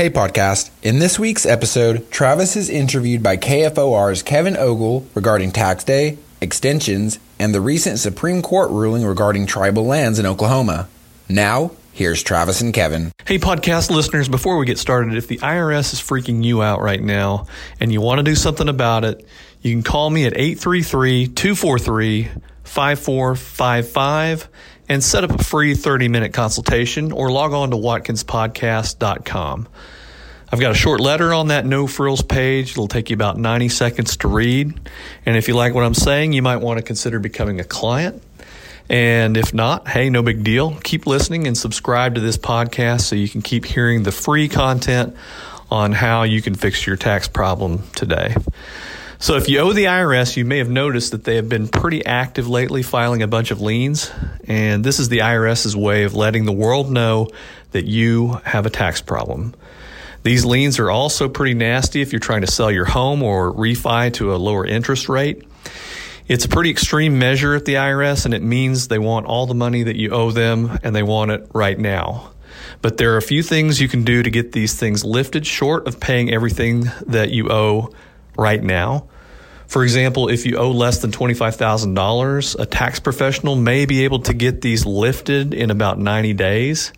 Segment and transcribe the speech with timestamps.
[0.00, 0.70] Hey, podcast.
[0.82, 7.18] In this week's episode, Travis is interviewed by KFOR's Kevin Ogle regarding tax day, extensions,
[7.38, 10.88] and the recent Supreme Court ruling regarding tribal lands in Oklahoma.
[11.28, 13.12] Now, here's Travis and Kevin.
[13.26, 17.02] Hey, podcast listeners, before we get started, if the IRS is freaking you out right
[17.02, 17.46] now
[17.78, 19.26] and you want to do something about it,
[19.60, 22.30] you can call me at 833 243
[22.64, 24.48] 5455
[24.90, 29.68] and set up a free 30 minute consultation or log on to watkinspodcast.com.
[30.52, 32.72] I've got a short letter on that no frills page.
[32.72, 34.74] It'll take you about 90 seconds to read.
[35.24, 38.20] And if you like what I'm saying, you might want to consider becoming a client.
[38.88, 40.74] And if not, hey, no big deal.
[40.82, 45.14] Keep listening and subscribe to this podcast so you can keep hearing the free content
[45.70, 48.34] on how you can fix your tax problem today.
[49.22, 52.02] So if you owe the IRS, you may have noticed that they have been pretty
[52.06, 54.10] active lately filing a bunch of liens.
[54.48, 57.28] And this is the IRS's way of letting the world know
[57.72, 59.54] that you have a tax problem.
[60.22, 64.10] These liens are also pretty nasty if you're trying to sell your home or refi
[64.14, 65.46] to a lower interest rate.
[66.26, 69.54] It's a pretty extreme measure at the IRS, and it means they want all the
[69.54, 72.30] money that you owe them and they want it right now.
[72.80, 75.86] But there are a few things you can do to get these things lifted short
[75.86, 77.92] of paying everything that you owe
[78.40, 79.06] right now.
[79.68, 84.34] For example, if you owe less than $25,000, a tax professional may be able to
[84.34, 86.92] get these lifted in about 90 days.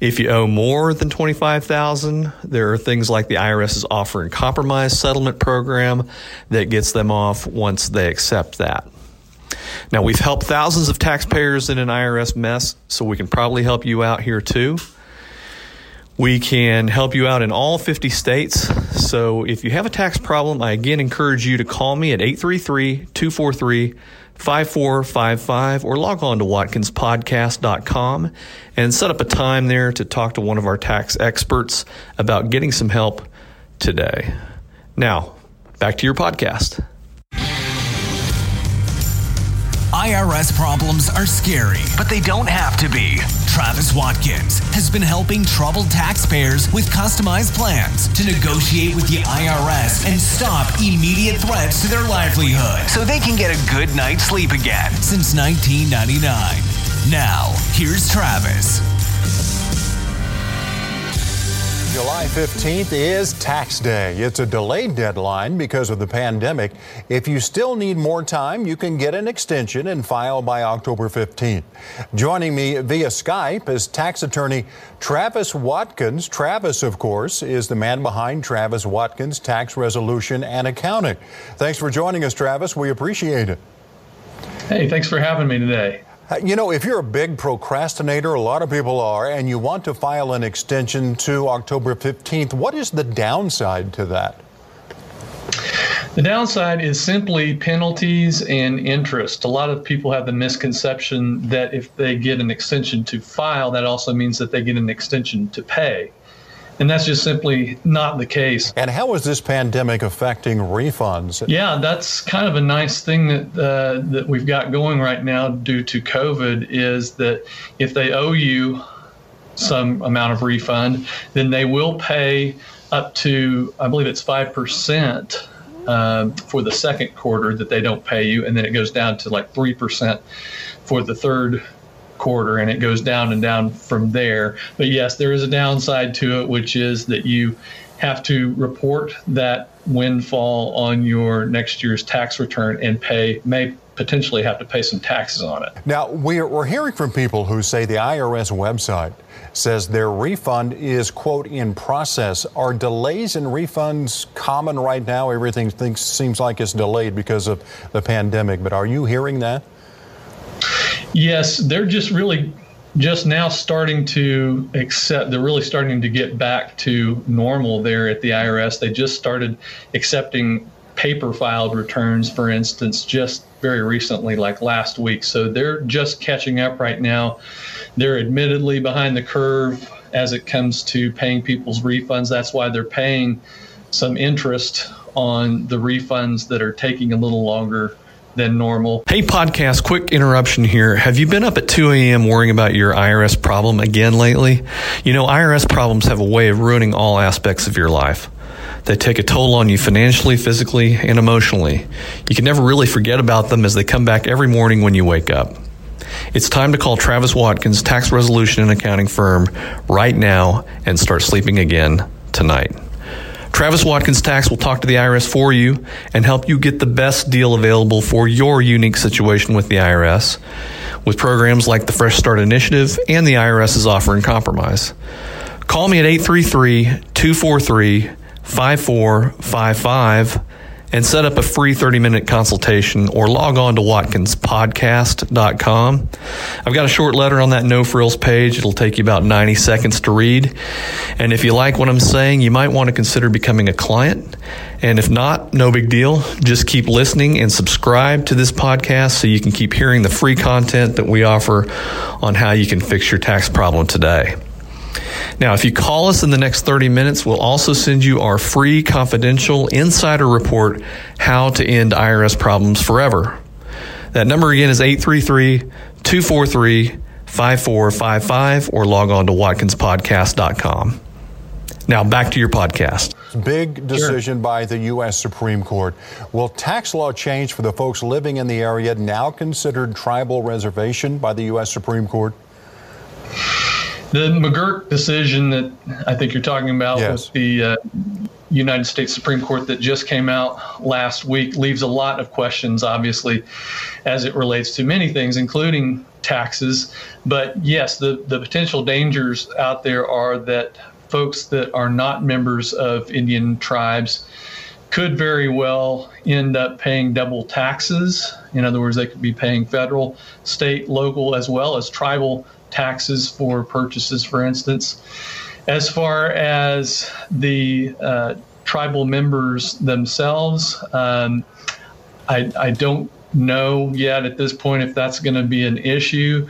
[0.00, 4.30] If you owe more than 25,000, there are things like the IRS is offer in
[4.30, 6.08] compromise settlement program
[6.48, 8.88] that gets them off once they accept that.
[9.92, 13.84] Now, we've helped thousands of taxpayers in an IRS mess, so we can probably help
[13.84, 14.78] you out here too.
[16.18, 18.66] We can help you out in all 50 states.
[19.08, 22.20] So if you have a tax problem, I again encourage you to call me at
[22.20, 23.94] 833 243
[24.34, 28.32] 5455 or log on to watkinspodcast.com
[28.76, 31.84] and set up a time there to talk to one of our tax experts
[32.18, 33.22] about getting some help
[33.78, 34.34] today.
[34.96, 35.36] Now,
[35.78, 36.84] back to your podcast.
[39.92, 43.16] IRS problems are scary, but they don't have to be.
[43.46, 50.06] Travis Watkins has been helping troubled taxpayers with customized plans to negotiate with the IRS
[50.06, 54.52] and stop immediate threats to their livelihood so they can get a good night's sleep
[54.52, 56.20] again since 1999.
[57.10, 58.84] Now, here's Travis.
[61.98, 64.16] July 15th is tax day.
[64.18, 66.70] It's a delayed deadline because of the pandemic.
[67.08, 71.08] If you still need more time, you can get an extension and file by October
[71.08, 71.64] 15th.
[72.14, 74.64] Joining me via Skype is tax attorney
[75.00, 76.28] Travis Watkins.
[76.28, 81.16] Travis, of course, is the man behind Travis Watkins Tax Resolution and Accounting.
[81.56, 82.76] Thanks for joining us, Travis.
[82.76, 83.58] We appreciate it.
[84.68, 86.02] Hey, thanks for having me today.
[86.44, 89.82] You know, if you're a big procrastinator, a lot of people are, and you want
[89.86, 94.38] to file an extension to October 15th, what is the downside to that?
[96.14, 99.44] The downside is simply penalties and interest.
[99.44, 103.70] A lot of people have the misconception that if they get an extension to file,
[103.70, 106.10] that also means that they get an extension to pay.
[106.80, 108.72] And that's just simply not the case.
[108.76, 111.42] And how is this pandemic affecting refunds?
[111.48, 115.48] Yeah, that's kind of a nice thing that uh, that we've got going right now
[115.48, 117.44] due to COVID is that
[117.78, 118.80] if they owe you
[119.56, 122.54] some amount of refund, then they will pay
[122.92, 125.48] up to I believe it's five percent
[125.88, 129.18] um, for the second quarter that they don't pay you, and then it goes down
[129.18, 130.20] to like three percent
[130.84, 131.62] for the third
[132.18, 134.56] quarter and it goes down and down from there.
[134.76, 137.56] But yes, there is a downside to it, which is that you
[137.98, 144.42] have to report that windfall on your next year's tax return and pay, may potentially
[144.42, 145.72] have to pay some taxes on it.
[145.84, 149.12] Now, we're, we're hearing from people who say the IRS website
[149.52, 152.46] says their refund is, quote, in process.
[152.54, 155.30] Are delays in refunds common right now?
[155.30, 159.64] Everything thinks, seems like it's delayed because of the pandemic, but are you hearing that?
[161.12, 162.52] Yes, they're just really
[162.96, 168.20] just now starting to accept they're really starting to get back to normal there at
[168.20, 168.80] the IRS.
[168.80, 169.56] They just started
[169.94, 175.22] accepting paper filed returns for instance just very recently like last week.
[175.22, 177.38] So they're just catching up right now.
[177.96, 182.30] They're admittedly behind the curve as it comes to paying people's refunds.
[182.30, 183.40] That's why they're paying
[183.90, 187.96] some interest on the refunds that are taking a little longer
[188.38, 189.02] than normal.
[189.08, 190.96] Hey, podcast, quick interruption here.
[190.96, 192.26] Have you been up at 2 a.m.
[192.26, 194.62] worrying about your IRS problem again lately?
[195.04, 198.30] You know, IRS problems have a way of ruining all aspects of your life.
[198.84, 201.86] They take a toll on you financially, physically, and emotionally.
[202.28, 205.04] You can never really forget about them as they come back every morning when you
[205.04, 205.56] wake up.
[206.32, 209.46] It's time to call Travis Watkins, tax resolution and accounting firm,
[209.88, 212.72] right now and start sleeping again tonight.
[213.58, 215.84] Travis Watkins Tax will talk to the IRS for you
[216.14, 220.38] and help you get the best deal available for your unique situation with the IRS,
[221.04, 224.94] with programs like the Fresh Start Initiative and the IRS's offer in compromise.
[225.66, 226.84] Call me at 833
[227.14, 228.10] 243
[228.44, 230.40] 5455
[230.92, 236.08] and set up a free 30 minute consultation or log on to watkinspodcast.com.
[236.66, 238.58] I've got a short letter on that no frills page.
[238.58, 240.54] It'll take you about 90 seconds to read.
[241.18, 244.36] And if you like what I'm saying, you might want to consider becoming a client.
[244.80, 246.22] And if not, no big deal.
[246.40, 250.36] Just keep listening and subscribe to this podcast so you can keep hearing the free
[250.36, 251.70] content that we offer
[252.22, 254.36] on how you can fix your tax problem today.
[255.40, 258.38] Now, if you call us in the next 30 minutes, we'll also send you our
[258.38, 260.82] free confidential insider report,
[261.18, 263.38] How to End IRS Problems Forever.
[264.12, 265.70] That number again is 833
[266.02, 271.00] 243 5455 or log on to watkinspodcast.com.
[271.86, 273.14] Now, back to your podcast.
[273.44, 274.42] Big decision sure.
[274.42, 275.18] by the U.S.
[275.18, 275.94] Supreme Court.
[276.32, 281.18] Will tax law change for the folks living in the area now considered tribal reservation
[281.18, 281.72] by the U.S.
[281.72, 282.34] Supreme Court?
[284.10, 285.70] The McGirt decision that
[286.06, 287.26] I think you're talking about yes.
[287.26, 287.76] with the uh,
[288.50, 292.82] United States Supreme Court that just came out last week leaves a lot of questions,
[292.82, 293.42] obviously,
[294.06, 296.94] as it relates to many things, including taxes.
[297.26, 300.78] But yes, the, the potential dangers out there are that
[301.08, 304.26] folks that are not members of Indian tribes
[304.90, 308.32] could very well end up paying double taxes.
[308.54, 313.30] In other words, they could be paying federal, state, local, as well as tribal taxes
[313.30, 315.02] for purchases, for instance.
[315.66, 318.34] As far as the uh,
[318.64, 321.44] tribal members themselves, um,
[322.28, 326.48] I, I don't know yet at this point if that's going to be an issue.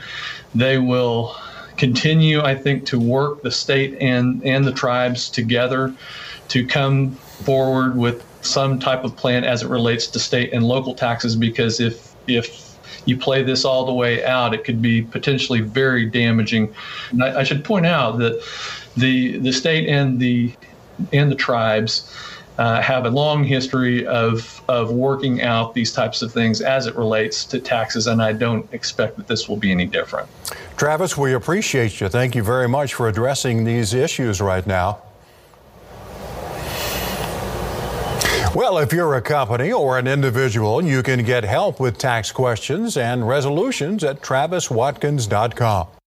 [0.54, 1.36] They will
[1.76, 5.94] continue, I think, to work the state and, and the tribes together
[6.48, 10.94] to come forward with some type of plan as it relates to state and local
[10.94, 12.67] taxes because if if
[13.04, 16.74] you play this all the way out, it could be potentially very damaging.
[17.10, 18.42] And I, I should point out that
[18.96, 20.52] the the state and the
[21.12, 22.12] and the tribes
[22.58, 26.96] uh, have a long history of of working out these types of things as it
[26.96, 30.28] relates to taxes, and I don't expect that this will be any different.
[30.76, 32.08] Travis, we appreciate you.
[32.08, 35.02] Thank you very much for addressing these issues right now.
[38.54, 42.96] Well, if you're a company or an individual, you can get help with tax questions
[42.96, 45.97] and resolutions at traviswatkins.com.